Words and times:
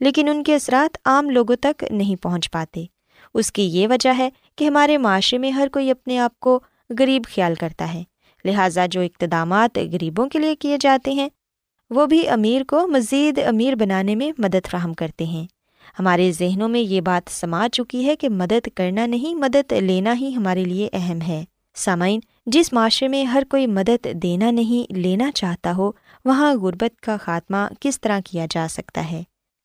لیکن 0.00 0.28
ان 0.28 0.42
کے 0.42 0.54
اثرات 0.54 0.98
عام 1.04 1.30
لوگوں 1.30 1.56
تک 1.56 1.84
نہیں 1.90 2.22
پہنچ 2.22 2.50
پاتے۔ 2.50 2.84
اس 3.34 3.52
کی 3.52 3.62
یہ 3.62 3.88
وجہ 3.88 4.10
ہے 4.18 4.30
کہ 4.56 4.64
ہمارے 4.64 4.98
معاشرے 4.98 5.38
میں 5.38 5.50
ہر 5.50 5.68
کوئی 5.72 5.90
اپنے 5.90 6.18
آپ 6.18 6.40
کو 6.40 6.60
غریب 6.98 7.22
خیال 7.34 7.54
کرتا 7.54 7.94
ہے۔ 7.94 8.02
لہٰذا 8.44 8.86
جو 8.86 9.00
اقتدامات 9.00 9.78
غریبوں 9.92 10.28
کے 10.28 10.38
لیے 10.38 10.56
کیے 10.56 10.76
جاتے 10.80 11.12
ہیں، 11.12 11.28
وہ 11.90 12.06
بھی 12.06 12.28
امیر 12.28 12.62
کو 12.64 12.88
مزید 12.88 13.40
امیر 13.46 13.74
بنانے 13.74 14.14
میں 14.14 14.32
مدد 14.38 14.66
فراہم 14.70 14.94
کرتے 14.94 15.24
ہیں۔ 15.24 15.46
ہمارے 15.98 16.32
ذہنوں 16.32 16.68
میں 16.68 16.80
یہ 16.80 17.00
بات 17.00 17.30
سما 17.30 17.68
چکی 17.72 18.06
ہے 18.06 18.16
کہ 18.16 18.28
مدد 18.28 18.68
کرنا 18.74 19.06
نہیں، 19.06 19.34
مدد 19.34 19.72
لینا 19.72 20.14
ہی 20.20 20.34
ہمارے 20.36 20.64
لیے 20.64 20.88
اہم 20.92 21.20
ہے۔ 21.20 21.44
سامعین، 21.74 22.20
جس 22.46 22.72
معاشرے 22.72 23.08
میں 23.08 23.24
ہر 23.24 23.42
کوئی 23.50 23.66
مدد 23.66 24.06
دینا 24.14 24.50
نہیں، 24.50 24.92
لینا 24.92 25.30
چاہتا 25.34 25.72
ہو، 25.76 25.92
وہاں 26.24 26.54
غربت 26.54 27.00
کا 27.00 27.16
خاتمہ 27.16 27.56
کس 27.80 28.00
طرح 28.00 28.20
کیا 28.24 28.46
جا 28.50 28.66
سکتا 28.70 29.10
ہے؟ 29.10 29.22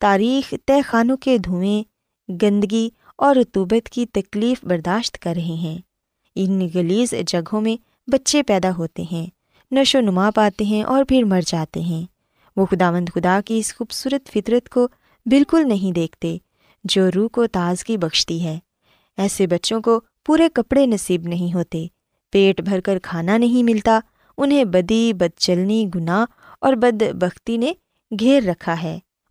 تاریخ 0.00 0.54
طے 0.66 0.80
خانوں 0.80 1.16
کے 1.16 1.38
دھوئیں، 1.38 1.82
گندگی 2.42 2.88
اور 3.18 3.36
رتوبت 3.36 3.88
کی 3.88 4.06
تکلیف 4.06 4.64
برداشت 4.64 5.18
کر 5.18 5.32
رہے 5.36 5.54
ہیں۔ 5.54 5.78
ان 6.34 6.68
گلیز 6.74 7.14
جگہوں 7.26 7.60
میں 7.60 7.76
بچے 8.10 8.42
پیدا 8.42 8.70
ہوتے 8.78 9.02
ہیں، 9.12 9.26
نشو 9.70 9.98
و 9.98 10.00
نما 10.00 10.30
پاتے 10.30 10.64
ہیں 10.64 10.82
اور 10.82 11.04
پھر 11.04 11.22
مر 11.24 11.40
جاتے 11.46 11.80
ہیں۔ 11.80 12.06
وہ 12.56 12.66
خدا 12.66 12.90
مند 12.90 13.08
خدا 13.14 13.40
کی 13.46 13.58
اس 13.58 13.74
خوبصورت 13.76 14.28
فطرت 14.28 14.68
کو 14.68 14.88
بالکل 15.26 15.68
نہیں 15.68 15.92
دیکھتے، 15.92 16.38
جو 16.84 17.10
روح 17.14 17.28
کو 17.28 17.46
تازگی 17.46 17.96
بخشتی 17.96 18.44
ہے۔ 18.44 18.58
ایسے 19.16 19.46
بچوں 19.46 19.80
کو 19.80 20.00
پورے 20.26 20.48
کپڑے 20.54 20.86
نصیب 20.86 21.26
نہیں 21.26 21.54
ہوتے، 21.54 21.86
پیٹ 22.30 22.60
بھر 22.60 22.80
کر 22.80 22.98
کھانا 23.02 23.36
نہیں 23.36 23.62
ملتا، 23.62 24.00
انہیں 24.38 24.64
بدی، 24.64 25.12
بد 25.12 25.38
چلنی، 25.38 25.86
گناہ 25.94 26.24
اور 26.60 26.72
بد 26.72 27.02
بختی 27.14 27.56
نے 27.56 27.72
گھیر 28.20 28.42
رکھا 28.42 28.82
ہے۔ 28.82 28.98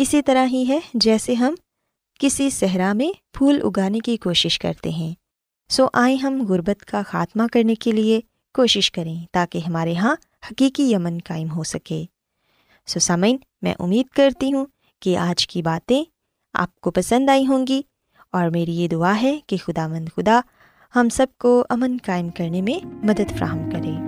اسی 0.00 0.22
طرح 0.22 0.46
ہی 0.46 0.64
ہے 0.68 0.78
جیسے 0.94 1.34
ہم 1.34 1.54
کسی 2.20 2.50
صحرا 2.50 2.92
میں 2.92 3.10
پھول 3.32 3.60
اگانے 3.64 3.98
کی 3.98 4.16
کوشش 4.16 4.58
کرتے 4.58 4.90
ہیں۔ 4.90 5.14
سو 5.68 5.86
آئیں 5.92 6.16
ہم 6.16 6.46
غربت 6.48 6.84
کا 6.84 7.02
خاتمہ 7.06 7.42
کرنے 7.52 7.74
کے 7.74 7.92
لیے 7.92 8.20
کوشش 8.54 8.90
کریں 8.90 9.26
تاکہ 9.32 9.58
ہمارے 9.58 9.92
یہاں 9.92 10.16
حقیقی 10.50 10.94
امن 10.94 11.18
قائم 11.24 11.50
ہو 11.50 11.62
سکے۔ 11.62 12.04
سو 12.86 12.98
سامعین، 12.98 13.36
میں 13.62 13.74
امید 13.78 14.06
کرتی 14.06 14.52
ہوں 14.52 14.66
کہ 15.00 15.16
آج 15.16 15.46
کی 15.46 15.62
باتیں 15.62 16.04
آپ 16.54 16.80
کو 16.80 16.90
پسند 16.90 17.28
آئی 17.28 17.46
ہوں 17.46 17.66
گی 17.66 17.82
اور 18.32 18.48
میری 18.48 18.76
یہ 18.76 18.88
دعا 18.88 19.22
ہے 19.22 19.38
کہ 19.46 19.56
خدا 19.56 19.86
مند 19.86 20.08
خدا 20.16 20.40
ہم 20.96 21.08
سب 21.08 21.26
کو 21.38 21.66
امن 21.70 21.96
قائم 22.04 22.28
کرنے 22.28 22.62
میں 22.62 22.86
مدد 22.86 23.38
فراہم 23.38 23.70
کرے۔ 23.70 24.07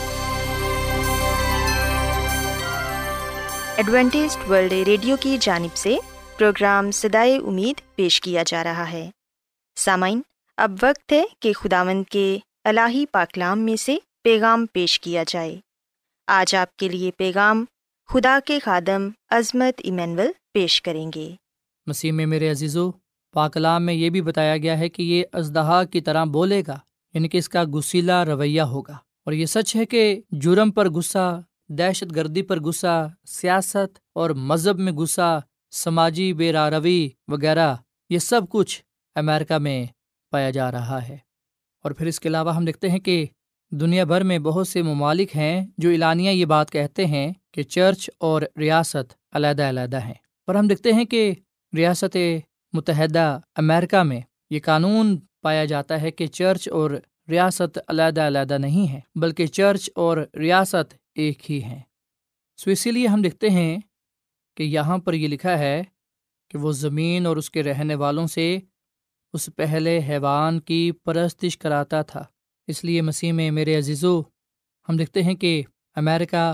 Adventist 3.81 4.37
World 4.49 4.73
Radio 4.73 5.15
کی 5.19 5.37
جانب 5.41 5.75
سے 5.75 5.97
پروگرام 6.37 6.91
سدائے 6.91 7.37
امید 7.37 7.95
پیش 7.95 8.21
کیا 8.21 8.43
جا 8.45 8.63
رہا 8.63 8.91
ہے۔ 8.91 9.09
سامعین، 9.75 10.21
اب 10.57 10.71
وقت 10.81 11.11
ہے 11.11 11.23
کہ 11.39 11.53
خدا 11.53 11.83
مند 11.83 12.03
کے 12.09 12.37
الہی 12.63 13.05
پاکلام 13.05 13.59
میں 13.59 13.75
سے 13.75 13.97
پیغام 14.23 14.65
پیش 14.65 14.99
کیا 14.99 15.23
جائے۔ 15.27 15.59
آج 16.27 16.55
آپ 16.55 16.77
کے 16.77 16.87
لیے 16.87 17.11
پیغام 17.17 17.65
خدا 18.09 18.39
کے 18.45 18.59
خادم 18.59 19.09
عظمت 19.29 19.81
ایمینول 19.83 20.31
پیش 20.53 20.81
کریں 20.81 21.11
گے۔ 21.15 21.35
مسیح 21.85 22.11
میں 22.11 22.25
میرے 22.25 22.51
عزیزو، 22.51 22.91
پاکلام 23.33 23.85
میں 23.85 23.93
یہ 23.93 24.09
بھی 24.09 24.21
بتایا 24.21 24.57
گیا 24.57 24.79
ہے 24.79 24.89
کہ 24.89 25.01
یہ 25.01 25.23
ازدہا 25.33 25.83
کی 25.83 26.01
طرح 26.01 26.23
بولے 26.23 26.63
گا 26.67 26.79
یعنی 27.13 27.27
کہ 27.27 27.37
اس 27.37 27.49
کا 27.49 27.63
غسیلا 27.73 28.25
رویہ 28.25 28.61
ہوگا۔ 28.61 28.97
اور 29.25 29.33
یہ 29.33 29.45
سچ 29.45 29.75
ہے 29.75 29.85
کہ 29.85 30.21
جرم 30.31 30.71
پر 30.71 30.89
غصہ 30.89 31.41
دہشت 31.77 32.15
گردی 32.15 32.41
پر 32.41 32.59
غصہ 32.59 33.09
سیاست 33.27 33.99
اور 34.15 34.29
مذہب 34.29 34.79
میں 34.79 34.93
غصہ 34.93 35.41
سماجی 35.71 36.33
بے 36.33 36.51
روی 36.53 37.09
وغیرہ، 37.27 37.75
یہ 38.09 38.19
سب 38.19 38.41
کچھ 38.49 38.81
امیرکا 39.15 39.57
میں 39.57 39.85
پایا 40.31 40.49
جا 40.49 40.71
رہا 40.71 41.07
ہے۔ 41.07 41.17
اور 41.83 41.91
پھر 41.91 42.05
اس 42.05 42.19
کے 42.19 42.29
علاوہ 42.29 42.55
ہم 42.55 42.65
دیکھتے 42.65 42.89
ہیں 42.89 42.99
کہ 42.99 43.25
دنیا 43.71 44.03
بھر 44.03 44.23
میں 44.23 44.39
بہت 44.39 44.67
سے 44.67 44.81
ممالک 44.81 45.35
ہیں 45.35 45.65
جو 45.77 45.89
اعلانیہ 45.89 46.29
یہ 46.29 46.45
بات 46.45 46.71
کہتے 46.71 47.05
ہیں 47.05 47.33
کہ 47.51 47.63
چرچ 47.63 48.09
اور 48.17 48.41
ریاست 48.57 49.13
علیحدہ 49.31 49.69
علیحدہ 49.69 49.99
ہیں۔ 49.99 50.13
پر 50.47 50.55
ہم 50.55 50.67
دیکھتے 50.67 50.93
ہیں 50.93 51.05
کہ 51.05 51.33
ریاست 51.77 52.17
متحدہ 52.73 53.39
امریکہ 53.55 54.03
میں 54.03 54.21
یہ 54.49 54.59
قانون 54.63 55.17
پایا 55.41 55.65
جاتا 55.65 56.01
ہے 56.01 56.11
کہ 56.11 56.27
چرچ 56.27 56.69
اور 56.69 56.91
ریاست 57.29 57.79
علیحدہ 57.87 58.21
علیحدہ 58.21 58.57
نہیں 58.57 58.93
ہے، 58.93 58.99
بلکہ 59.15 59.45
چرچ 59.47 59.89
اور 59.95 60.17
ریاست 60.37 60.93
ایک 61.15 61.51
ہی 61.51 61.63
ہیں۔ 61.63 61.81
سو 62.57 62.71
اسی 62.71 62.91
لیے 62.91 63.07
ہم 63.07 63.21
دیکھتے 63.21 63.49
ہیں 63.49 63.77
کہ 64.57 64.63
یہاں 64.63 64.97
پر 64.97 65.13
یہ 65.13 65.27
لکھا 65.27 65.59
ہے 65.59 65.83
کہ 66.47 66.57
وہ 66.57 66.71
زمین 66.71 67.25
اور 67.25 67.37
اس 67.37 67.49
کے 67.49 67.63
رہنے 67.63 67.95
والوں 67.95 68.27
سے 68.27 68.59
اس 69.33 69.49
پہلے 69.55 69.99
حیوان 70.09 70.59
کی 70.59 70.91
پرستش 70.91 71.57
کراتا 71.57 72.01
تھا۔ 72.01 72.23
اس 72.67 72.83
لیے 72.83 73.01
مسیح 73.01 73.33
میں 73.33 73.51
میرے 73.51 73.77
عزیزو، 73.77 74.21
ہم 74.89 74.97
دیکھتے 74.97 75.23
ہیں 75.23 75.35
کہ 75.35 75.63
امریکہ 75.95 76.53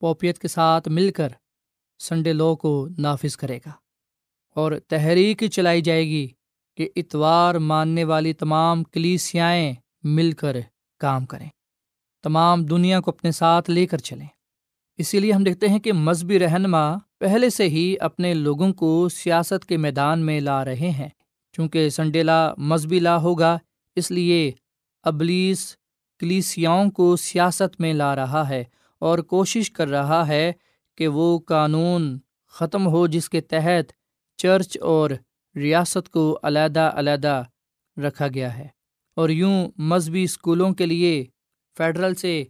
پوپیت 0.00 0.38
کے 0.38 0.48
ساتھ 0.48 0.88
مل 0.88 1.12
کر 1.12 1.28
سنڈے 1.98 2.32
لو 2.32 2.56
کو 2.56 2.88
نافذ 2.98 3.36
کرے 3.36 3.58
گا 3.66 3.70
اور 4.54 4.72
تحریک 4.88 5.44
چلائی 5.52 5.80
جائے 5.80 6.04
گی 6.04 6.28
کہ 6.76 6.88
اتوار 6.96 7.54
ماننے 7.54 8.04
والی 8.04 8.32
تمام 8.32 8.84
کلیسیائیں 8.84 9.72
مل 10.02 10.32
کر 10.32 10.56
کام 10.98 11.26
کریں۔ 11.26 11.48
تمام 12.22 12.64
دنیا 12.64 13.00
کو 13.00 13.10
اپنے 13.10 13.30
ساتھ 13.30 13.70
لے 13.70 13.86
کر 13.86 13.98
چلیں۔ 13.98 14.26
اسی 14.98 15.20
لیے 15.20 15.32
ہم 15.32 15.44
دیکھتے 15.44 15.68
ہیں 15.68 15.78
کہ 15.78 15.92
مذہبی 15.92 16.38
رہنما 16.38 16.94
پہلے 17.20 17.50
سے 17.50 17.68
ہی 17.68 17.96
اپنے 18.00 18.34
لوگوں 18.34 18.72
کو 18.72 19.08
سیاست 19.08 19.66
کے 19.66 19.76
میدان 19.76 20.20
میں 20.20 20.40
لا 20.40 20.64
رہے 20.64 20.90
ہیں۔ 20.90 21.08
چونکہ 21.52 21.88
سنڈے 21.88 22.22
لا 22.22 22.54
مذہبی 22.56 22.98
لا 22.98 23.16
ہوگا، 23.16 23.58
اس 23.96 24.10
لیے 24.10 24.52
ابلیس 25.02 25.76
کلیسیاؤں 26.18 26.90
کو 26.90 27.16
سیاست 27.16 27.80
میں 27.80 27.92
لا 27.92 28.16
رہا 28.16 28.48
ہے 28.48 28.64
اور 28.98 29.18
کوشش 29.18 29.70
کر 29.70 29.88
رہا 29.88 30.28
ہے 30.28 30.52
کہ 30.96 31.08
وہ 31.08 31.38
قانون 31.38 32.18
ختم 32.48 32.86
ہو، 32.86 33.06
جس 33.06 33.28
کے 33.28 33.40
تحت 33.40 33.92
چرچ 34.36 34.78
اور 34.80 35.10
ریاست 35.56 36.10
کو 36.10 36.38
علیحدہ 36.42 36.90
علیحدہ 36.94 37.42
رکھا 37.96 38.28
گیا 38.28 38.58
ہے۔ 38.58 38.66
اور 39.16 39.28
یوں 39.28 39.70
مذہبی 39.76 40.22
اسکولوں 40.22 40.70
کے 40.70 40.86
لیے 40.86 41.24
فیڈرل 41.78 42.14
سے 42.14 42.44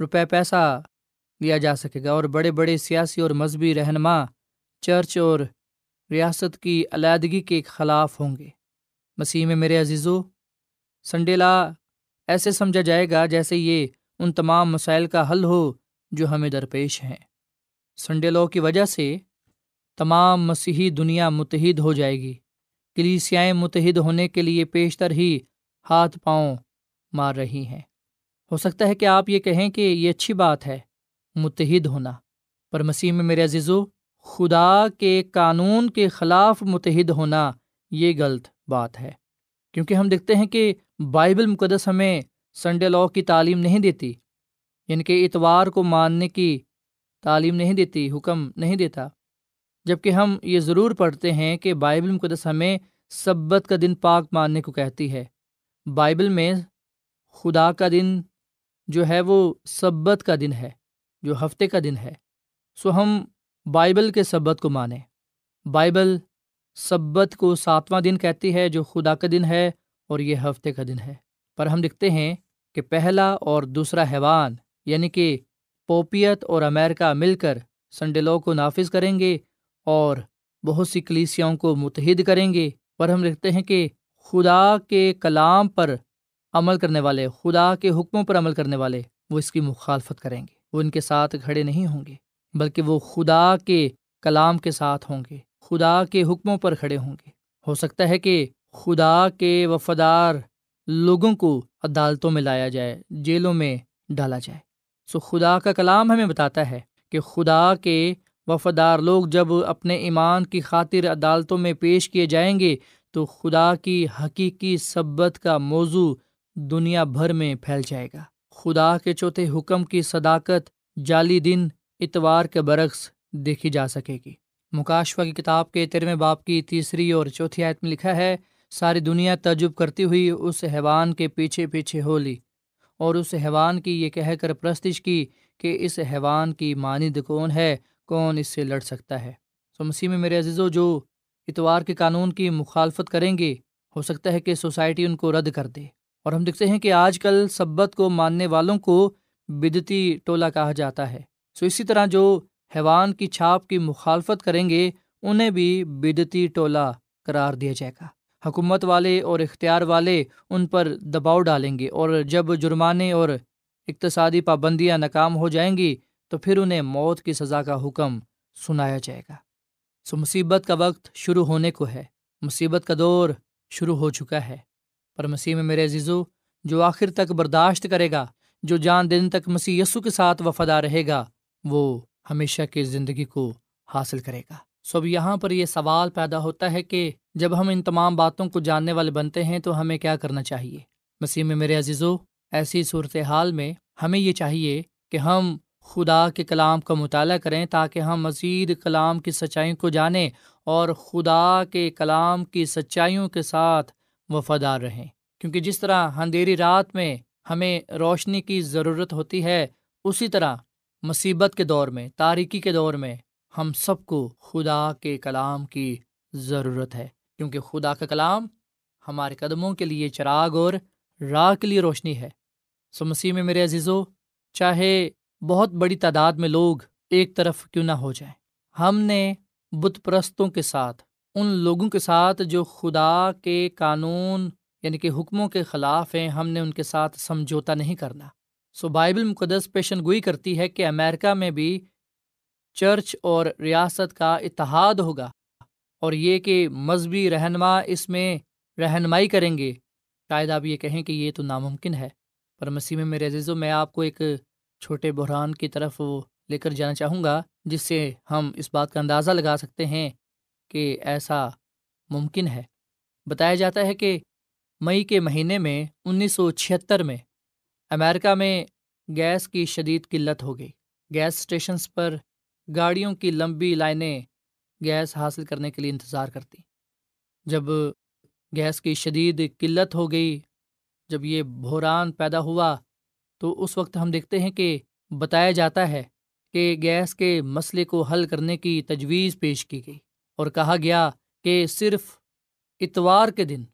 روپے 0.00 0.26
پیسہ 0.26 0.82
لیا 1.40 1.58
جا 1.58 1.76
سکے 1.76 2.04
گا 2.04 2.12
اور 2.12 2.24
بڑے 2.24 2.50
بڑے 2.50 2.76
سیاسی 2.76 3.20
اور 3.20 3.30
مذہبی 3.30 3.74
رہنما، 3.74 4.24
چرچ 4.80 5.18
اور 5.18 5.40
ریاست 6.10 6.58
کی 6.58 6.84
علیحدگی 6.92 7.40
کے 7.40 7.62
خلاف 7.62 8.20
ہوں 8.20 8.36
گے۔ 8.36 8.48
مسیح 9.18 9.46
میں 9.46 9.56
میرے 9.56 9.76
عزیزو 9.76 10.22
سنڈیلا 11.02 11.70
ایسے 12.26 12.50
سمجھا 12.50 12.80
جائے 12.80 13.10
گا 13.10 13.26
جیسے 13.26 13.56
یہ 13.56 13.86
ان 14.18 14.32
تمام 14.32 14.72
مسائل 14.72 15.06
کا 15.06 15.30
حل 15.30 15.44
ہو 15.44 15.72
جو 16.10 16.28
ہمیں 16.28 16.48
درپیش 16.48 17.04
ہیں۔ 17.04 17.16
سنڈے 17.96 18.30
لو 18.30 18.46
کی 18.46 18.60
وجہ 18.60 18.84
سے 18.84 19.16
تمام 19.96 20.46
مسیحی 20.46 20.90
دنیا 20.90 21.28
متحد 21.28 21.78
ہو 21.78 21.92
جائے 21.92 22.20
گی۔ 22.20 22.34
کلیسیائیں 22.94 23.52
متحد 23.52 23.96
ہونے 23.96 24.28
کے 24.28 24.42
لیے 24.42 24.64
پیشتر 24.64 25.10
ہی 25.10 25.38
ہاتھ 25.90 26.18
پاؤں 26.18 26.56
مار 27.12 27.34
رہی 27.34 27.66
ہیں۔ 27.66 27.82
ہو 28.50 28.56
سکتا 28.56 28.88
ہے 28.88 28.94
کہ 28.94 29.04
آپ 29.04 29.28
یہ 29.28 29.38
کہیں 29.38 29.70
کہ 29.70 29.80
یہ 29.80 30.10
اچھی 30.10 30.34
بات 30.34 30.66
ہے، 30.66 30.78
متحد 31.34 31.86
ہونا۔ 31.86 32.12
پر 32.72 32.82
مسیح 32.82 33.12
میں 33.12 33.24
میرے 33.24 33.44
عزیزو، 33.44 33.84
خدا 34.22 34.86
کے 34.98 35.22
قانون 35.32 35.90
کے 35.90 36.08
خلاف 36.08 36.62
متحد 36.62 37.10
ہونا 37.10 37.52
یہ 37.90 38.24
غلط 38.24 38.48
بات 38.68 39.00
ہے۔ 39.00 39.12
کیونکہ 39.72 39.94
ہم 39.94 40.08
دیکھتے 40.08 40.34
ہیں 40.34 40.46
کہ 40.46 40.74
بائبل 40.98 41.46
مقدس 41.46 41.88
ہمیں 41.88 42.20
سنڈے 42.54 42.88
لاء 42.88 43.06
کی 43.06 43.22
تعلیم 43.22 43.58
نہیں 43.58 43.78
دیتی 43.78 44.14
یعنی 44.88 45.04
کہ 45.04 45.24
اتوار 45.24 45.66
کو 45.66 45.82
ماننے 45.82 46.28
کی 46.28 46.58
تعلیم 47.22 47.54
نہیں 47.54 47.74
دیتی، 47.74 48.10
حکم 48.10 48.50
نہیں 48.56 48.76
دیتا۔ 48.76 49.08
جبکہ 49.84 50.10
ہم 50.10 50.38
یہ 50.42 50.60
ضرور 50.60 50.90
پڑھتے 50.90 51.32
ہیں 51.32 51.56
کہ 51.56 51.74
بائبل 51.74 52.10
مقدس 52.10 52.46
ہمیں 52.46 52.78
سبت 53.10 53.66
کا 53.68 53.76
دن 53.82 53.94
پاک 53.94 54.26
ماننے 54.32 54.62
کو 54.62 54.72
کہتی 54.72 55.12
ہے۔ 55.12 55.24
بائبل 55.94 56.28
میں 56.28 56.52
خدا 57.32 57.72
کا 57.72 57.88
دن 57.88 58.22
جو 58.88 59.08
ہے 59.08 59.20
وہ 59.20 59.54
سبت 59.64 60.22
کا 60.22 60.34
دن 60.40 60.52
ہے، 60.52 60.70
جو 61.22 61.34
ہفتے 61.44 61.66
کا 61.66 61.78
دن 61.84 61.96
ہے۔ 61.96 62.12
سو 62.76 62.90
ہم 62.90 63.24
بائبل 63.66 64.12
کے 64.12 64.22
سبت 64.22 64.60
کو 64.60 64.70
مانیں۔ 64.70 65.00
بائبل 65.68 66.16
سبت 66.74 67.36
کو 67.36 67.54
ساتواں 67.54 68.00
دن 68.00 68.18
کہتی 68.18 68.54
ہے، 68.54 68.68
جو 68.68 68.84
خدا 68.84 69.14
کا 69.14 69.28
دن 69.32 69.44
ہے 69.44 69.70
اور 70.08 70.18
یہ 70.18 70.36
ہفتے 70.36 70.72
کا 70.72 70.82
دن 70.82 70.98
ہے۔ 71.00 71.14
پر 71.56 71.66
ہم 71.66 71.80
دکھتے 71.80 72.10
ہیں 72.10 72.34
کہ 72.74 72.82
پہلا 72.82 73.32
اور 73.32 73.62
دوسرا 73.62 74.02
حیوان 74.02 74.54
یعنی 74.86 75.08
کہ 75.08 75.38
پوپیت 75.86 76.44
اور 76.44 76.62
امیرکا 76.62 77.12
مل 77.12 77.34
کر 77.34 77.58
سنڈے 77.90 78.20
لو 78.20 78.40
کو 78.40 78.54
نافذ 78.54 78.90
کریں 78.90 79.18
گے 79.18 79.38
اور 79.84 80.16
بہت 80.66 80.88
سی 80.88 81.00
کلیسیاؤں 81.00 81.56
کو 81.56 81.76
متحد 81.76 82.24
کریں 82.24 82.54
گے۔ 82.54 82.70
پر 82.98 83.08
ہم 83.08 83.24
لکھتے 83.24 83.50
ہیں 83.50 83.62
کہ 83.62 83.88
خدا 84.24 84.76
کے 84.88 85.14
کلام 85.14 85.68
پر 85.68 85.94
عمل 86.58 86.78
کرنے 86.78 87.00
والے، 87.00 87.26
خدا 87.42 87.74
کے 87.74 87.90
حکموں 87.90 88.24
پر 88.24 88.38
عمل 88.38 88.54
کرنے 88.54 88.76
والے، 88.76 89.02
وہ 89.30 89.38
اس 89.38 89.52
کی 89.52 89.60
مخالفت 89.60 90.20
کریں 90.20 90.40
گے۔ 90.40 90.54
وہ 90.72 90.80
ان 90.80 90.90
کے 90.90 91.00
ساتھ 91.00 91.36
کھڑے 91.44 91.62
نہیں 91.62 91.86
ہوں 91.86 92.04
گے، 92.06 92.14
بلکہ 92.54 92.82
وہ 92.82 92.98
خدا 92.98 93.56
کے 93.66 93.88
کلام 94.22 94.58
کے 94.58 94.70
ساتھ 94.70 95.10
ہوں 95.10 95.22
گے، 95.30 95.38
خدا 95.60 96.04
کے 96.04 96.22
حکموں 96.22 96.56
پر 96.56 96.74
کھڑے 96.74 96.96
ہوں 96.96 97.12
گے۔ 97.12 97.30
ہو 97.66 97.74
سکتا 97.74 98.08
ہے 98.08 98.18
کہ 98.18 98.46
خدا 98.72 99.26
کے 99.38 99.66
وفادار 99.66 100.34
لوگوں 100.86 101.36
کو 101.36 101.64
عدالتوں 101.82 102.30
میں 102.30 102.42
لایا 102.42 102.68
جائے، 102.68 103.02
جیلوں 103.10 103.54
میں 103.54 103.76
ڈالا 104.08 104.38
جائے۔ 104.38 104.60
سو 105.12 105.20
خدا 105.20 105.58
کا 105.58 105.72
کلام 105.72 106.12
ہمیں 106.12 106.26
بتاتا 106.26 106.70
ہے 106.70 106.80
کہ 107.12 107.20
خدا 107.20 107.74
کے 107.74 108.14
وفادار 108.46 108.98
لوگ 108.98 109.26
جب 109.26 109.52
اپنے 109.52 109.96
ایمان 109.96 110.46
کی 110.46 110.60
خاطر 110.60 111.12
عدالتوں 111.12 111.58
میں 111.58 111.72
پیش 111.72 112.10
کیے 112.10 112.26
جائیں 112.26 112.60
گے، 112.60 112.76
تو 113.10 113.26
خدا 113.26 113.74
کی 113.74 114.06
حقیقی 114.20 114.76
سبت 114.76 115.38
کا 115.38 115.58
موضوع 115.58 116.14
دنیا 116.56 117.04
بھر 117.04 117.32
میں 117.32 117.54
پھیل 117.54 117.80
جائے 117.86 118.08
گا۔ 118.14 118.22
خدا 118.50 118.98
کے 118.98 119.12
چوتھے 119.12 119.48
حکم 119.48 119.84
کی 119.84 120.02
صداقت 120.02 120.70
جعلی 121.04 121.40
دن 121.40 121.68
اتوار 122.00 122.44
کے 122.44 122.62
برعکس 122.62 123.10
دیکھی 123.32 123.70
جا 123.70 123.88
سکے 123.88 124.18
گی۔ 124.26 124.32
مکاشفہ 124.72 125.22
کی 125.22 125.30
کتاب 125.30 125.72
کے 125.72 125.86
تیرہویں 125.86 126.14
باپ 126.14 126.44
کی 126.44 126.62
تیسری 126.62 127.12
اور 127.12 127.26
چوتھی 127.26 127.64
آیت 127.64 127.78
میں 127.82 127.90
لکھا 127.90 128.16
ہے، 128.16 128.36
ساری 128.70 129.00
دنیا 129.00 129.34
تجب 129.42 129.74
کرتی 129.74 130.04
ہوئی 130.04 130.30
اس 130.30 130.64
حیوان 130.72 131.14
کے 131.14 131.28
پیچھے 131.28 131.66
پیچھے 131.66 132.02
ہو 132.02 132.18
لی 132.18 132.36
اور 132.98 133.14
اس 133.14 133.34
حیوان 133.34 133.80
کی 133.80 134.02
یہ 134.02 134.10
کہہ 134.10 134.34
کر 134.40 134.52
پرستش 134.52 135.02
کی 135.02 135.26
کہ 135.58 135.76
اس 135.80 135.98
حیوان 135.98 136.52
کی 136.52 136.74
مانند 136.74 137.16
کون 137.26 137.50
ہے، 137.50 137.76
کون 138.06 138.38
اس 138.38 138.48
سے 138.48 138.64
لڑ 138.64 138.80
سکتا 138.80 139.22
ہے۔ 139.22 139.32
سو 139.78 139.84
مسیح 139.84 140.08
میں 140.08 140.18
میرے 140.18 140.38
عزیز 140.38 140.60
و 140.60 140.68
جو 140.68 141.00
اتوار 141.48 141.82
کے 141.82 141.94
قانون 141.94 142.32
کی 142.32 142.50
مخالفت 142.50 143.10
کریں 143.10 143.38
گے، 143.38 143.54
ہو 143.96 144.02
سکتا 144.02 144.32
ہے 144.32 144.40
کہ 144.40 144.54
سوسائٹی 144.54 145.04
ان 145.04 145.16
کو 145.16 145.32
رد 145.32 145.50
کر 145.50 145.66
دے۔ 145.66 145.95
اور 146.26 146.32
ہم 146.32 146.44
دیکھتے 146.44 146.66
ہیں 146.66 146.78
کہ 146.78 146.92
آج 146.92 147.18
کل 147.18 147.48
سبت 147.48 147.94
کو 147.94 148.10
ماننے 148.10 148.46
والوں 148.46 148.78
کو 148.78 149.14
بدتی 149.48 150.18
ٹولہ 150.24 150.44
کہا 150.54 150.72
جاتا 150.72 151.12
ہے۔ 151.12 151.20
سو 151.58 151.66
اسی 151.66 151.84
طرح 151.84 152.06
جو 152.06 152.40
حیوان 152.76 153.14
کی 153.14 153.26
چھاپ 153.26 153.66
کی 153.68 153.78
مخالفت 153.78 154.42
کریں 154.42 154.70
گے، 154.70 154.90
انہیں 155.22 155.50
بھی 155.50 155.84
بدتی 155.84 156.46
ٹولہ 156.46 156.92
قرار 157.24 157.54
دیا 157.54 157.72
جائے 157.76 157.92
گا۔ 158.00 158.06
حکومت 158.48 158.84
والے 158.84 159.20
اور 159.20 159.40
اختیار 159.40 159.82
والے 159.82 160.24
ان 160.50 160.66
پر 160.66 160.88
دباؤ 161.00 161.40
ڈالیں 161.40 161.78
گے 161.78 161.88
اور 161.88 162.22
جب 162.22 162.54
جرمانے 162.54 163.12
اور 163.12 163.28
اقتصادی 163.86 164.40
پابندیاں 164.40 164.98
ناکام 164.98 165.36
ہو 165.36 165.48
جائیں 165.48 165.76
گی، 165.76 165.96
تو 166.28 166.38
پھر 166.38 166.58
انہیں 166.58 166.82
موت 166.82 167.22
کی 167.22 167.32
سزا 167.32 167.62
کا 167.62 167.86
حکم 167.86 168.18
سنایا 168.66 168.98
جائے 169.02 169.22
گا۔ 169.28 169.34
سو 170.04 170.16
مصیبت 170.16 170.64
کا 170.66 170.74
وقت 170.74 171.10
شروع 171.14 171.44
ہونے 171.44 171.70
کو 171.70 171.88
ہے۔ 171.88 172.04
مصیبت 172.42 172.84
کا 172.86 172.94
دور 172.98 173.30
شروع 173.70 173.96
ہو 173.96 174.10
چکا 174.10 174.48
ہے۔ 174.48 174.65
پر 175.16 175.26
مسیح 175.26 175.54
میں 175.54 175.62
میرے 175.62 175.84
عزیزو، 175.84 176.22
جو 176.64 176.82
آخر 176.82 177.10
تک 177.10 177.32
برداشت 177.32 177.86
کرے 177.90 178.10
گا، 178.10 178.26
جو 178.62 178.76
جان 178.76 179.10
دن 179.10 179.30
تک 179.30 179.48
مسیح 179.48 179.82
یسو 179.82 180.00
کے 180.00 180.10
ساتھ 180.10 180.42
وفادہ 180.42 180.72
رہے 180.72 181.06
گا، 181.06 181.24
وہ 181.64 182.00
ہمیشہ 182.30 182.62
کی 182.70 182.82
زندگی 182.84 183.24
کو 183.24 183.52
حاصل 183.94 184.18
کرے 184.18 184.42
گا۔ 184.50 184.54
سو 184.84 184.98
اب 184.98 185.06
یہاں 185.06 185.36
پر 185.36 185.50
یہ 185.50 185.66
سوال 185.66 186.10
پیدا 186.10 186.38
ہوتا 186.38 186.72
ہے 186.72 186.82
کہ 186.82 187.10
جب 187.34 187.60
ہم 187.60 187.68
ان 187.68 187.82
تمام 187.82 188.16
باتوں 188.16 188.50
کو 188.50 188.60
جاننے 188.60 188.92
والے 188.92 189.10
بنتے 189.10 189.44
ہیں 189.44 189.58
تو 189.58 189.80
ہمیں 189.80 189.98
کیا 189.98 190.16
کرنا 190.16 190.42
چاہیے؟ 190.42 190.78
مسیح 191.20 191.44
میں 191.44 191.56
میرے 191.56 191.74
عزیزو، 191.74 192.16
ایسی 192.52 192.82
صورت 192.82 193.16
حال 193.16 193.52
میں 193.52 193.72
ہمیں 194.02 194.18
یہ 194.18 194.32
چاہیے 194.32 194.82
کہ 195.10 195.16
ہم 195.16 195.56
خدا 195.84 196.30
کے 196.30 196.44
کلام 196.44 196.80
کا 196.80 196.94
مطالعہ 196.94 197.38
کریں 197.38 197.66
تاکہ 197.66 197.98
ہم 197.98 198.22
مزید 198.22 198.80
کلام 198.82 199.18
کی 199.18 199.30
سچائیوں 199.30 199.76
کو 199.76 199.88
جانیں 199.88 200.30
اور 200.64 200.88
خدا 200.88 201.62
کے 201.70 201.90
کلام 201.90 202.44
کی 202.44 202.64
سچائیوں 202.64 203.28
کے 203.28 203.42
ساتھ 203.42 203.92
وفادار 204.28 204.80
رہیں۔ 204.80 205.06
کیونکہ 205.38 205.60
جس 205.60 205.80
طرح 205.80 206.10
اندھیری 206.10 206.56
رات 206.56 206.94
میں 206.94 207.16
ہمیں 207.50 207.80
روشنی 207.92 208.42
کی 208.42 208.60
ضرورت 208.60 209.12
ہوتی 209.12 209.44
ہے، 209.44 209.66
اسی 210.04 210.28
طرح 210.28 210.56
مصیبت 211.02 211.54
کے 211.56 211.64
دور 211.64 211.88
میں، 211.88 212.08
تاریکی 212.16 212.60
کے 212.60 212.72
دور 212.72 212.94
میں 212.94 213.16
ہم 213.58 213.72
سب 213.72 214.06
کو 214.06 214.28
خدا 214.28 214.92
کے 215.00 215.18
کلام 215.18 215.66
کی 215.66 215.96
ضرورت 216.32 216.94
ہے۔ 216.94 217.08
کیونکہ 217.36 217.60
خدا 217.60 217.94
کا 217.94 218.06
کلام 218.06 218.46
ہمارے 219.08 219.34
قدموں 219.34 219.74
کے 219.74 219.84
لیے 219.84 220.08
چراغ 220.08 220.56
اور 220.56 220.72
راہ 221.20 221.54
کے 221.54 221.66
لیے 221.66 221.80
روشنی 221.80 222.16
ہے۔ 222.16 222.28
سو 222.92 223.04
مسیح 223.04 223.32
میں 223.32 223.42
میرے 223.42 223.64
عزیزو، 223.64 224.04
چاہے 224.52 225.10
بہت 225.48 225.72
بڑی 225.72 225.96
تعداد 225.96 226.32
میں 226.32 226.48
لوگ 226.48 226.76
ایک 227.10 227.36
طرف 227.36 227.64
کیوں 227.64 227.84
نہ 227.84 227.92
ہو 227.92 228.12
جائیں، 228.12 228.34
ہم 228.78 228.98
نے 228.98 229.34
بت 229.72 230.00
پرستوں 230.04 230.48
کے 230.48 230.62
ساتھ 230.62 231.02
ان 231.36 231.46
لوگوں 231.46 231.88
کے 231.90 231.98
ساتھ 231.98 232.42
جو 232.42 232.62
خدا 232.64 233.30
کے 233.42 233.68
قانون 233.74 234.48
یعنی 234.82 234.98
کہ 234.98 235.10
حکموں 235.10 235.48
کے 235.48 235.62
خلاف 235.62 236.14
ہیں، 236.14 236.28
ہم 236.28 236.48
نے 236.48 236.60
ان 236.60 236.72
کے 236.72 236.82
ساتھ 236.82 237.18
سمجھوتا 237.18 237.74
نہیں 237.74 237.94
کرنا۔ 237.94 238.28
سو 238.76 238.88
بائبل 238.88 239.24
مقدس 239.24 239.72
پیشن 239.72 240.04
گوئی 240.04 240.20
کرتی 240.20 240.58
ہے 240.58 240.68
کہ 240.68 240.86
امریکہ 240.86 241.34
میں 241.34 241.50
بھی 241.50 241.78
چرچ 242.76 243.14
اور 243.22 243.46
ریاست 243.60 244.14
کا 244.14 244.34
اتحاد 244.36 244.94
ہوگا 244.94 245.30
اور 246.02 246.12
یہ 246.12 246.38
کہ 246.38 246.68
مذہبی 246.68 247.28
رہنما 247.30 247.78
اس 247.80 248.08
میں 248.08 248.38
رہنمائی 248.78 249.28
کریں 249.28 249.56
گے۔ 249.58 249.72
شاید 250.30 250.50
آپ 250.50 250.64
یہ 250.64 250.76
کہیں 250.76 251.02
کہ 251.02 251.12
یہ 251.12 251.30
تو 251.36 251.42
ناممکن 251.42 251.94
ہے، 251.94 252.08
پر 252.60 252.70
مسیح 252.70 252.96
میں 252.96 253.04
میرے 253.04 253.26
عزیز 253.26 253.50
میں 253.50 253.70
آپ 253.70 253.92
کو 253.92 254.00
ایک 254.00 254.22
چھوٹے 254.82 255.12
بحران 255.12 255.54
کی 255.54 255.68
طرف 255.68 256.00
لے 256.50 256.58
کر 256.58 256.70
جانا 256.70 256.94
چاہوں 256.94 257.24
گا، 257.24 257.40
جس 257.64 257.82
سے 257.82 258.12
ہم 258.30 258.50
اس 258.56 258.70
بات 258.72 258.92
کا 258.92 259.00
اندازہ 259.00 259.30
لگا 259.30 259.56
سکتے 259.56 259.86
ہیں 259.86 260.08
کہ 260.68 260.98
ایسا 261.02 261.48
ممکن 262.10 262.46
ہے۔ 262.46 262.62
بتایا 263.26 263.54
جاتا 263.54 263.86
ہے 263.86 263.94
کہ 263.94 264.18
مئی 264.80 265.04
کے 265.04 265.20
مہینے 265.20 265.58
میں 265.58 265.84
انیس 266.04 266.32
سو 266.32 266.50
چھہتر 266.50 267.02
میں 267.02 267.16
امریکہ 267.90 268.34
میں 268.34 268.64
گیس 269.08 269.48
کی 269.48 269.64
شدید 269.64 270.06
قلت 270.08 270.42
ہو 270.42 270.58
گئی۔ 270.58 270.70
گیس 271.14 271.38
اسٹیشنس 271.38 271.94
پر 271.94 272.16
گاڑیوں 272.76 273.14
کی 273.14 273.30
لمبی 273.30 273.74
لائنیں 273.74 274.20
گیس 274.84 275.16
حاصل 275.16 275.44
کرنے 275.44 275.70
کے 275.70 275.82
لیے 275.82 275.90
انتظار 275.90 276.28
کرتی 276.28 276.58
جب 277.46 277.64
گیس 278.56 278.80
کی 278.80 278.94
شدید 278.94 279.40
قلت 279.58 279.94
ہو 279.94 280.10
گئی، 280.10 280.40
جب 281.08 281.24
یہ 281.24 281.42
بحران 281.42 282.12
پیدا 282.12 282.40
ہوا، 282.40 282.76
تو 283.38 283.62
اس 283.62 283.76
وقت 283.78 283.96
ہم 283.96 284.10
دیکھتے 284.10 284.38
ہیں 284.38 284.50
کہ 284.50 284.78
بتایا 285.18 285.50
جاتا 285.50 285.88
ہے 285.88 286.02
کہ 286.52 286.76
گیس 286.82 287.14
کے 287.14 287.42
مسئلے 287.42 287.84
کو 287.84 288.02
حل 288.02 288.26
کرنے 288.26 288.56
کی 288.56 288.82
تجویز 288.82 289.38
پیش 289.40 289.66
کی 289.66 289.86
گئی۔ 289.86 289.98
اور 290.36 290.46
کہا 290.46 290.76
گیا 290.82 291.10
کہ 291.44 291.66
صرف 291.66 292.18
اتوار 292.80 293.28
کے 293.28 293.44
دن 293.44 293.64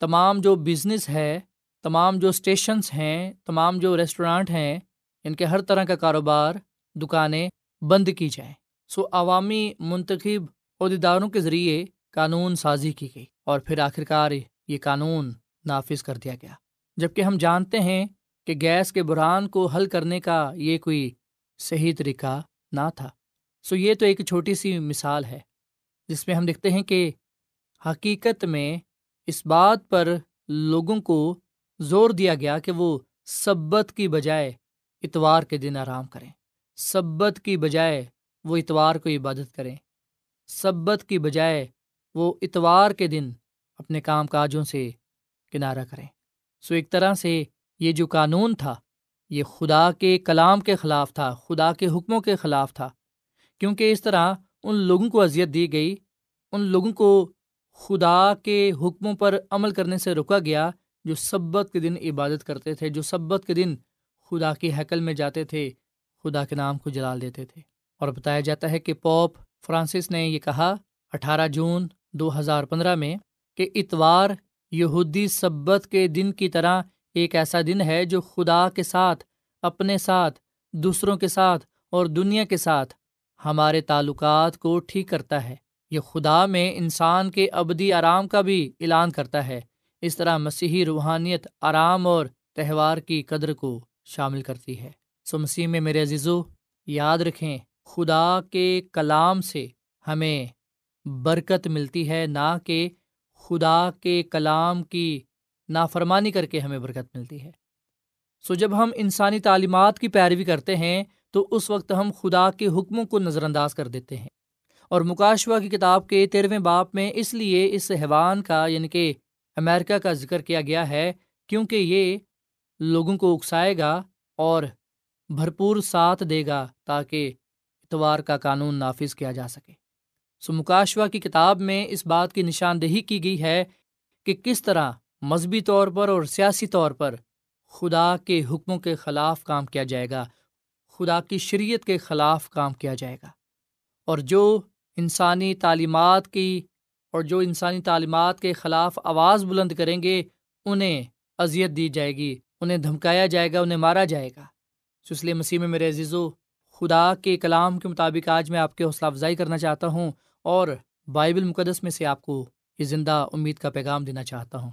تمام 0.00 0.40
جو 0.40 0.56
بزنس 0.56 1.08
ہے، 1.08 1.40
تمام 1.82 2.18
جو 2.18 2.28
اسٹیشنس 2.28 2.94
ہیں، 2.94 3.32
تمام 3.44 3.78
جو 3.78 3.96
ریسٹورانٹ 3.96 4.50
ہیں، 4.50 4.78
ان 5.24 5.34
کے 5.34 5.44
ہر 5.44 5.60
طرح 5.60 5.84
کا 5.84 5.96
کاروبار، 5.96 6.54
دکانیں 6.94 7.48
بند 7.82 8.08
کی 8.18 8.28
جائیں۔ 8.28 8.52
سو 8.88 9.02
عوامی 9.12 9.72
منتخب 9.78 10.44
عہدیداروں 10.80 11.28
کے 11.28 11.40
ذریعے 11.40 11.84
قانون 12.10 12.56
سازی 12.56 12.92
کی 12.92 13.08
گئی 13.14 13.24
اور 13.44 13.60
پھر 13.60 13.78
آخرکار 13.78 14.30
یہ 14.68 14.78
قانون 14.82 15.32
نافذ 15.64 16.02
کر 16.02 16.16
دیا 16.16 16.34
گیا۔ 16.42 16.52
جبکہ 16.96 17.22
ہم 17.22 17.36
جانتے 17.36 17.80
ہیں 17.80 18.06
کہ 18.46 18.54
گیس 18.60 18.92
کے 18.92 19.02
برہان 19.02 19.48
کو 19.48 19.66
حل 19.66 19.86
کرنے 19.86 20.20
کا 20.20 20.52
یہ 20.54 20.78
کوئی 20.78 21.10
صحیح 21.58 21.92
طریقہ 21.98 22.42
نہ 22.72 22.88
تھا۔ 22.94 23.10
سو 23.62 23.76
یہ 23.76 23.94
تو 23.94 24.04
ایک 24.04 24.24
چھوٹی 24.24 24.54
سی 24.54 24.78
مثال 24.78 25.24
ہے۔ 25.24 25.40
جس 26.08 26.26
میں 26.26 26.36
ہم 26.36 26.46
دیکھتے 26.46 26.70
ہیں 26.70 26.82
کہ 26.82 27.10
حقیقت 27.86 28.44
میں 28.44 28.76
اس 29.26 29.46
بات 29.46 29.88
پر 29.88 30.08
لوگوں 30.48 31.02
کو 31.02 31.40
زور 31.78 32.10
دیا 32.10 32.34
گیا 32.34 32.58
کہ 32.58 32.72
وہ 32.72 32.98
سبت 33.24 33.92
کی 33.96 34.08
بجائے 34.08 34.52
اتوار 35.02 35.42
کے 35.42 35.56
دن 35.56 35.76
آرام 35.76 36.06
کریں۔ 36.06 36.30
سبت 36.76 37.40
کی 37.44 37.56
بجائے 37.56 38.04
وہ 38.44 38.56
اتوار 38.56 38.94
کو 38.94 39.08
عبادت 39.08 39.54
کریں۔ 39.54 39.76
سبت 40.46 41.04
کی 41.08 41.18
بجائے 41.18 41.66
وہ 42.14 42.34
اتوار 42.42 42.90
کے 42.90 43.06
دن 43.06 43.32
اپنے 43.76 44.00
کام 44.00 44.26
کاجوں 44.26 44.64
سے 44.64 44.90
کنارہ 45.52 45.84
کریں۔ 45.90 46.06
سو 46.60 46.74
ایک 46.74 46.90
طرح 46.90 47.14
سے 47.14 47.44
یہ 47.80 47.92
جو 47.92 48.06
قانون 48.06 48.54
تھا، 48.54 48.74
یہ 49.30 49.44
خدا 49.44 49.92
کے 49.92 50.18
کلام 50.18 50.60
کے 50.60 50.76
خلاف 50.76 51.12
تھا، 51.12 51.34
خدا 51.34 51.72
کے 51.72 51.86
حکموں 51.86 52.20
کے 52.20 52.36
خلاف 52.36 52.74
تھا۔ 52.74 52.88
کیونکہ 53.60 53.92
اس 53.92 54.02
طرح 54.02 54.34
ان 54.62 54.74
لوگوں 54.74 55.10
کو 55.10 55.20
اذیت 55.20 55.48
دی 55.48 55.72
گئی، 55.72 55.96
ان 56.52 56.60
لوگوں 56.60 56.92
کو 56.92 57.32
خدا 57.72 58.34
کے 58.42 58.72
حکموں 58.82 59.14
پر 59.14 59.38
عمل 59.50 59.70
کرنے 59.70 59.98
سے 59.98 60.12
روکا 60.12 60.38
گیا 60.38 60.70
جو 61.04 61.14
سبت 61.14 61.70
کے 61.72 61.80
دن 61.80 61.94
عبادت 62.02 62.44
کرتے 62.44 62.74
تھے، 62.74 62.88
جو 62.88 63.02
سبت 63.02 63.44
کے 63.46 63.54
دن 63.54 63.76
خدا 64.30 64.54
کی 64.54 64.72
حقل 64.72 65.00
میں 65.00 65.14
جاتے 65.14 65.44
تھے، 65.44 65.70
خدا 66.24 66.44
کے 66.44 66.54
نام 66.54 66.78
کو 66.78 66.90
جلال 66.90 67.20
دیتے 67.20 67.44
تھے۔ 67.44 67.62
اور 68.00 68.08
بتایا 68.08 68.40
جاتا 68.40 68.70
ہے 68.70 68.78
کہ 68.78 68.94
پوپ 68.94 69.36
فرانسس 69.66 70.10
نے 70.10 70.28
یہ 70.28 70.38
کہا 70.38 70.74
اٹھارہ 71.12 71.48
جون 71.48 71.86
دو 72.12 72.38
ہزار 72.38 72.64
پندرہ 72.64 72.94
میں 72.94 73.16
کہ 73.56 73.70
اتوار 73.74 74.30
یہودی 74.70 75.28
سبت 75.28 75.86
کے 75.90 76.06
دن 76.08 76.32
کی 76.32 76.48
طرح 76.48 76.82
ایک 77.14 77.34
ایسا 77.34 77.58
دن 77.66 77.80
ہے 77.80 78.04
جو 78.04 78.20
خدا 78.20 78.68
کے 78.68 78.82
ساتھ، 78.82 79.24
اپنے 79.62 79.98
ساتھ، 79.98 80.40
دوسروں 80.72 81.16
کے 81.16 81.28
ساتھ 81.28 81.66
اور 81.90 82.06
دنیا 82.06 82.44
کے 82.44 82.56
ساتھ 82.56 82.94
ہمارے 83.44 83.80
تعلقات 83.80 84.58
کو 84.58 84.78
ٹھیک 84.78 85.08
کرتا 85.08 85.48
ہے۔ 85.48 85.56
یہ 85.90 86.00
خدا 86.00 86.46
میں 86.46 86.72
انسان 86.76 87.30
کے 87.30 87.48
ابدی 87.52 87.92
آرام 87.92 88.28
کا 88.28 88.40
بھی 88.40 88.72
اعلان 88.80 89.10
کرتا 89.10 89.46
ہے۔ 89.46 89.60
اس 90.00 90.16
طرح 90.16 90.38
مسیحی 90.38 90.84
روحانیت 90.84 91.46
آرام 91.60 92.06
اور 92.06 92.26
تہوار 92.56 92.98
کی 92.98 93.22
قدر 93.22 93.52
کو 93.52 93.84
شامل 94.04 94.42
کرتی 94.42 94.80
ہے۔ 94.80 94.90
سو 95.24 95.38
مسیح 95.38 95.66
میں 95.66 95.80
میرے 95.80 96.02
عزیزو، 96.02 96.42
یاد 96.86 97.18
رکھیں، 97.18 97.58
خدا 97.84 98.40
کے 98.50 98.82
کلام 98.92 99.40
سے 99.40 99.66
ہمیں 100.06 100.46
برکت 101.08 101.68
ملتی 101.68 102.10
ہے، 102.10 102.26
نہ 102.26 102.56
کہ 102.64 102.88
خدا 103.34 103.90
کے 104.00 104.22
کلام 104.22 104.82
کی 104.82 105.20
نافرمانی 105.68 106.32
کر 106.32 106.46
کے 106.46 106.60
ہمیں 106.60 106.78
برکت 106.78 107.16
ملتی 107.16 107.42
ہے۔ 107.42 107.50
سو 108.40 108.54
جب 108.54 108.82
ہم 108.82 108.90
انسانی 108.94 109.40
تعلیمات 109.40 109.98
کی 109.98 110.08
پیروی 110.08 110.44
کرتے 110.44 110.76
ہیں 110.76 111.04
تو 111.30 111.48
اس 111.50 111.70
وقت 111.70 111.92
ہم 111.92 112.10
خدا 112.22 112.50
کے 112.50 112.66
حکموں 112.66 113.04
کو 113.04 113.18
نظر 113.18 113.42
انداز 113.42 113.74
کر 113.74 113.88
دیتے 113.88 114.16
ہیں۔ 114.16 114.28
اور 114.90 115.00
مکاشوا 115.00 115.58
کی 115.58 115.68
کتاب 115.68 116.08
کے 116.08 116.26
تیرہویں 116.26 116.58
باپ 116.58 116.94
میں 116.94 117.12
اس 117.14 117.34
لیے 117.34 117.68
اس 117.72 117.90
حیوان 117.90 118.42
کا 118.42 118.66
یعنی 118.66 118.88
کہ 118.88 119.12
امریکہ 119.56 119.98
کا 119.98 120.12
ذکر 120.12 120.42
کیا 120.42 120.60
گیا 120.60 120.88
ہے 120.88 121.12
کیونکہ 121.46 121.76
یہ 121.76 122.18
لوگوں 122.80 123.18
کو 123.18 123.34
اکسائے 123.34 123.78
گا 123.78 124.02
اور 124.36 124.62
بھرپور 125.28 125.76
ساتھ 125.76 126.22
دے 126.22 126.46
گا 126.46 126.68
تاکہ 126.84 127.32
اتوار 127.82 128.18
کا 128.18 128.36
قانون 128.36 128.74
نافذ 128.74 129.14
کیا 129.14 129.32
جا 129.32 129.48
سکے۔ 129.48 129.72
سو 130.40 130.52
مکاشوا 130.52 131.06
کی 131.06 131.20
کتاب 131.20 131.60
میں 131.60 131.86
اس 131.88 132.06
بات 132.06 132.32
کی 132.32 132.42
نشاندہی 132.42 133.00
کی 133.00 133.24
گئی 133.24 133.42
ہے 133.42 133.64
کہ 134.26 134.34
کس 134.34 134.62
طرح 134.62 134.92
مذہبی 135.22 135.60
طور 135.60 135.88
پر 135.88 136.08
اور 136.08 136.22
سیاسی 136.22 136.66
طور 136.66 136.90
پر 136.90 137.14
خدا 137.68 138.16
کے 138.24 138.42
حکموں 138.50 138.78
کے 138.78 138.94
خلاف 138.94 139.44
کام 139.44 139.66
کیا 139.66 139.82
جائے 139.82 140.10
گا۔ 140.10 140.24
خدا 140.98 141.20
کی 141.20 141.38
شریعت 141.38 141.84
کے 141.84 141.98
خلاف 141.98 142.48
کام 142.50 142.72
کیا 142.72 142.94
جائے 142.94 143.16
گا۔ 143.22 143.28
اور 144.06 144.18
جو 144.18 144.60
انسانی 144.96 145.54
تعلیمات 145.54 146.28
کی، 146.28 146.62
اور 147.12 147.22
جو 147.22 147.38
انسانی 147.38 147.80
تعلیمات 147.80 148.40
کے 148.40 148.52
خلاف 148.52 148.98
آواز 149.04 149.44
بلند 149.44 149.72
کریں 149.72 150.02
گے، 150.02 150.22
انہیں 150.64 151.02
اذیت 151.38 151.70
دی 151.70 151.88
جائے 151.88 152.16
گی، 152.16 152.34
انہیں 152.60 152.78
دھمکایا 152.78 153.26
جائے 153.26 153.52
گا، 153.52 153.60
انہیں 153.60 153.78
مارا 153.78 154.04
جائے 154.04 154.28
گا۔ 154.36 154.44
اس 155.10 155.24
لیے 155.24 155.34
مسیح 155.34 155.58
میں 155.58 155.68
میرے 155.68 155.88
عزیز 155.88 156.14
و 156.14 156.30
خدا 156.80 157.14
کے 157.14 157.36
کلام 157.36 157.78
کے 157.78 157.88
مطابق 157.88 158.28
آج 158.28 158.50
میں 158.50 158.58
آپ 158.58 158.74
کی 158.74 158.84
حوصلہ 158.84 159.06
افزائی 159.06 159.36
کرنا 159.36 159.58
چاہتا 159.58 159.86
ہوں، 159.86 160.10
اور 160.44 160.68
بائبل 161.06 161.44
مقدس 161.44 161.82
میں 161.82 161.90
سے 161.90 162.06
آپ 162.06 162.22
کو 162.22 162.46
یہ 162.78 162.84
زندہ 162.84 163.26
امید 163.32 163.58
کا 163.58 163.70
پیغام 163.70 164.04
دینا 164.04 164.24
چاہتا 164.24 164.58
ہوں۔ 164.58 164.70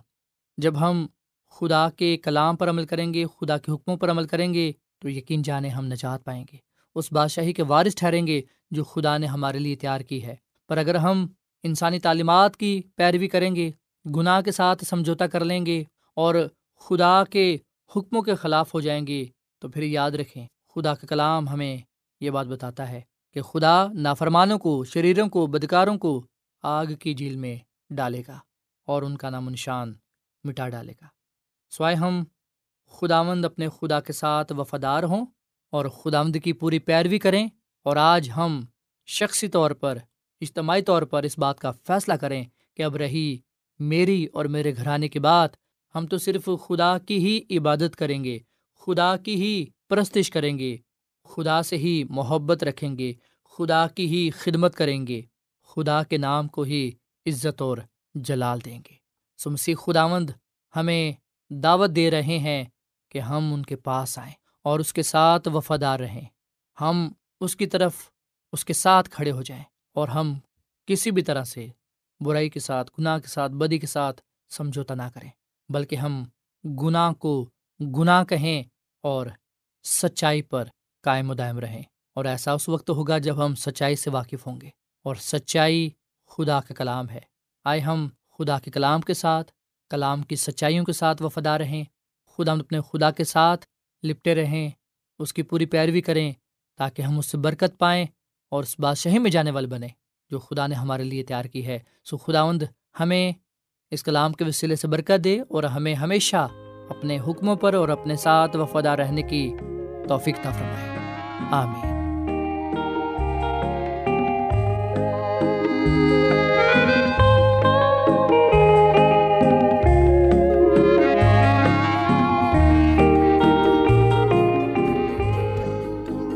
جب 0.57 0.79
ہم 0.79 1.05
خدا 1.51 1.89
کے 1.89 2.17
کلام 2.17 2.55
پر 2.55 2.69
عمل 2.69 2.85
کریں 2.85 3.13
گے، 3.13 3.25
خدا 3.25 3.57
کے 3.57 3.71
حکموں 3.71 3.97
پر 3.97 4.11
عمل 4.11 4.27
کریں 4.27 4.53
گے 4.53 4.71
تو 5.05 5.09
یقین 5.09 5.41
جانے 5.41 5.69
ہم 5.69 5.85
نجات 5.85 6.25
پائیں 6.25 6.45
گے۔ 6.51 6.57
اس 6.95 7.11
بادشاہی 7.11 7.53
کے 7.53 7.63
وارث 7.63 7.95
ٹھہریں 7.95 8.27
گے 8.27 8.41
جو 8.71 8.83
خدا 8.83 9.17
نے 9.17 9.27
ہمارے 9.27 9.59
لیے 9.59 9.75
تیار 9.75 10.01
کی 10.01 10.23
ہے۔ 10.23 10.35
پر 10.69 10.77
اگر 10.77 10.95
ہم 10.95 11.27
انسانی 11.63 11.99
تعلیمات 11.99 12.57
کی 12.57 12.81
پیروی 12.95 13.27
کریں 13.27 13.55
گے، 13.55 13.71
گناہ 14.15 14.41
کے 14.41 14.51
ساتھ 14.51 14.85
سمجھوتا 14.85 15.27
کر 15.27 15.45
لیں 15.45 15.65
گے 15.65 15.83
اور 16.13 16.35
خدا 16.79 17.23
کے 17.23 17.57
حکموں 17.95 18.21
کے 18.21 18.35
خلاف 18.35 18.73
ہو 18.73 18.81
جائیں 18.81 19.07
گے، 19.07 19.25
تو 19.59 19.69
پھر 19.69 19.83
یاد 19.83 20.11
رکھیں، 20.11 20.47
خدا 20.75 20.95
کا 20.95 21.07
کلام 21.07 21.47
ہمیں 21.47 21.77
یہ 22.19 22.29
بات 22.29 22.47
بتاتا 22.47 22.89
ہے 22.89 23.01
کہ 23.33 23.41
خدا 23.41 23.87
نافرمانوں 23.93 24.59
کو، 24.59 24.83
شریروں 24.83 25.29
کو، 25.29 25.47
بدکاروں 25.47 25.97
کو 25.97 26.25
آگ 26.63 26.85
کی 26.99 27.13
جھیل 27.13 27.35
میں 27.35 27.55
ڈالے 27.89 28.23
گا 28.27 28.39
اور 28.85 29.01
ان 29.01 29.17
کا 29.17 29.29
نام 29.29 29.49
نشان 29.49 29.93
مٹا 30.43 30.69
ڈالے 30.69 30.93
گا۔ 31.01 31.07
سوائے 31.69 31.95
ہم 31.95 32.23
خداوند 32.95 33.45
اپنے 33.45 33.67
خدا 33.69 33.99
کے 33.99 34.13
ساتھ 34.13 34.53
وفادار 34.53 35.03
ہوں 35.03 35.25
اور 35.73 35.85
خداوند 35.85 36.35
کی 36.43 36.53
پوری 36.53 36.79
پیروی 36.79 37.19
کریں 37.19 37.47
اور 37.85 37.95
آج 37.95 38.29
ہم 38.37 38.61
شخصی 39.07 39.47
طور 39.47 39.71
پر، 39.71 39.97
اجتماعی 40.41 40.81
طور 40.81 41.01
پر 41.01 41.23
اس 41.23 41.37
بات 41.37 41.59
کا 41.59 41.71
فیصلہ 41.87 42.13
کریں 42.13 42.43
کہ 42.77 42.83
اب 42.83 42.95
رہی 42.95 43.37
میری 43.79 44.25
اور 44.33 44.45
میرے 44.45 44.75
گھرانے 44.75 45.07
کی 45.07 45.19
بات، 45.19 45.49
ہم 45.95 46.05
تو 46.07 46.17
صرف 46.17 46.49
خدا 46.67 46.97
کی 46.97 47.17
ہی 47.17 47.57
عبادت 47.57 47.95
کریں 47.95 48.23
گے، 48.23 48.37
خدا 48.81 49.15
کی 49.17 49.35
ہی 49.35 49.65
پرستش 49.89 50.29
کریں 50.31 50.57
گے، 50.59 50.75
خدا 51.25 51.61
سے 51.63 51.77
ہی 51.77 52.03
محبت 52.09 52.63
رکھیں 52.63 52.97
گے، 52.97 53.13
خدا 53.57 53.87
کی 53.87 54.07
ہی 54.07 54.29
خدمت 54.29 54.75
کریں 54.75 55.07
گے، 55.07 55.21
خدا 55.69 56.03
کے 56.03 56.17
نام 56.17 56.47
کو 56.47 56.61
ہی 56.61 56.91
عزت 57.25 57.61
اور 57.61 57.77
جلال 58.15 58.59
دیں 58.65 58.79
گے۔ 58.79 58.95
سمسی 59.39 59.73
خداوند 59.75 60.29
ہمیں 60.75 61.11
دعوت 61.49 61.89
دے 61.89 62.11
رہے 62.11 62.37
ہیں 62.39 62.63
کہ 63.15 63.19
ہم 63.19 63.53
ان 63.53 63.63
کے 63.63 63.75
پاس 63.75 64.19
آئیں 64.19 64.33
اور 64.63 64.79
اس 64.79 64.93
کے 64.93 65.03
ساتھ 65.03 65.47
وفادار 65.47 65.99
رہیں۔ 65.99 66.25
ہم 66.81 67.11
اس 67.41 67.55
کی 67.55 67.65
طرف، 67.65 67.93
اس 68.51 68.65
کے 68.65 68.73
ساتھ 68.73 69.09
کھڑے 69.09 69.31
ہو 69.31 69.41
جائیں 69.41 69.63
اور 69.93 70.07
ہم 70.07 70.39
کسی 70.85 71.11
بھی 71.11 71.21
طرح 71.21 71.43
سے 71.43 71.67
برائی 72.19 72.49
کے 72.49 72.59
ساتھ، 72.59 72.91
گناہ 72.99 73.17
کے 73.17 73.27
ساتھ، 73.27 73.51
بدی 73.51 73.77
کے 73.77 73.87
ساتھ 73.87 74.21
سمجھوتا 74.49 74.93
نہ 74.93 75.03
کریں، 75.13 75.29
بلکہ 75.69 75.95
ہم 75.95 76.23
گناہ 76.65 77.13
کو 77.13 77.49
گناہ 77.79 78.23
کہیں 78.23 78.63
اور 79.01 79.27
سچائی 79.83 80.41
پر 80.41 80.65
قائم 81.03 81.29
و 81.29 81.33
دائم 81.33 81.59
رہیں۔ 81.59 81.83
اور 82.15 82.25
ایسا 82.25 82.51
اس 82.51 82.69
وقت 82.69 82.89
ہوگا 82.89 83.17
جب 83.17 83.45
ہم 83.45 83.55
سچائی 83.55 83.95
سے 83.95 84.09
واقف 84.09 84.47
ہوں 84.47 84.61
گے۔ 84.61 84.69
اور 85.03 85.15
سچائی 85.15 85.89
خدا 86.27 86.61
کا 86.61 86.73
کلام 86.73 87.09
ہے۔ 87.09 87.21
آئے 87.63 87.79
ہم 87.79 88.09
خدا 88.37 88.59
کے 88.59 88.71
کلام 88.71 89.01
کے 89.01 89.13
ساتھ، 89.13 89.51
کلام 89.89 90.21
کی 90.21 90.35
سچائیوں 90.35 90.85
کے 90.85 90.93
ساتھ 90.93 91.21
وفادار 91.21 91.59
رہیں 91.59 91.83
خدا 92.37 92.53
ہم 92.53 92.59
اپنے 92.59 92.79
خدا 92.81 93.11
کے 93.11 93.23
ساتھ 93.23 93.65
لپٹے 94.03 94.35
رہیں، 94.35 94.69
اس 95.19 95.33
کی 95.33 95.43
پوری 95.43 95.65
پیروی 95.65 96.01
کریں 96.01 96.31
تاکہ 96.77 97.01
ہم 97.01 97.17
اس 97.17 97.25
سے 97.25 97.37
برکت 97.37 97.77
پائیں 97.77 98.05
اور 98.51 98.63
اس 98.63 98.79
بادشاہی 98.79 99.19
میں 99.19 99.31
جانے 99.31 99.51
والے 99.51 99.67
بنیں 99.67 99.89
جو 100.29 100.39
خدا 100.39 100.67
نے 100.67 100.75
ہمارے 100.75 101.03
لیے 101.03 101.23
تیار 101.23 101.45
کی 101.45 101.67
ہے۔ 101.67 101.79
سو 102.05 102.17
خداوند 102.17 102.63
ہمیں 102.99 103.31
اس 103.91 104.03
کلام 104.03 104.33
کے 104.33 104.45
وسیلے 104.45 104.75
سے 104.75 104.87
برکت 104.87 105.23
دے 105.23 105.39
اور 105.39 105.63
ہمیں 105.63 105.95
ہمیشہ 105.95 106.47
اپنے 106.89 107.17
حکموں 107.27 107.55
پر 107.55 107.73
اور 107.73 107.89
اپنے 107.89 108.15
ساتھ 108.15 108.57
وفادار 108.57 108.97
رہنے 108.97 109.21
کی 109.21 109.53
توفیق 110.09 110.37
نہ 110.37 110.51
فرمائے۔ 110.51 110.89
آمین۔ 111.51 111.94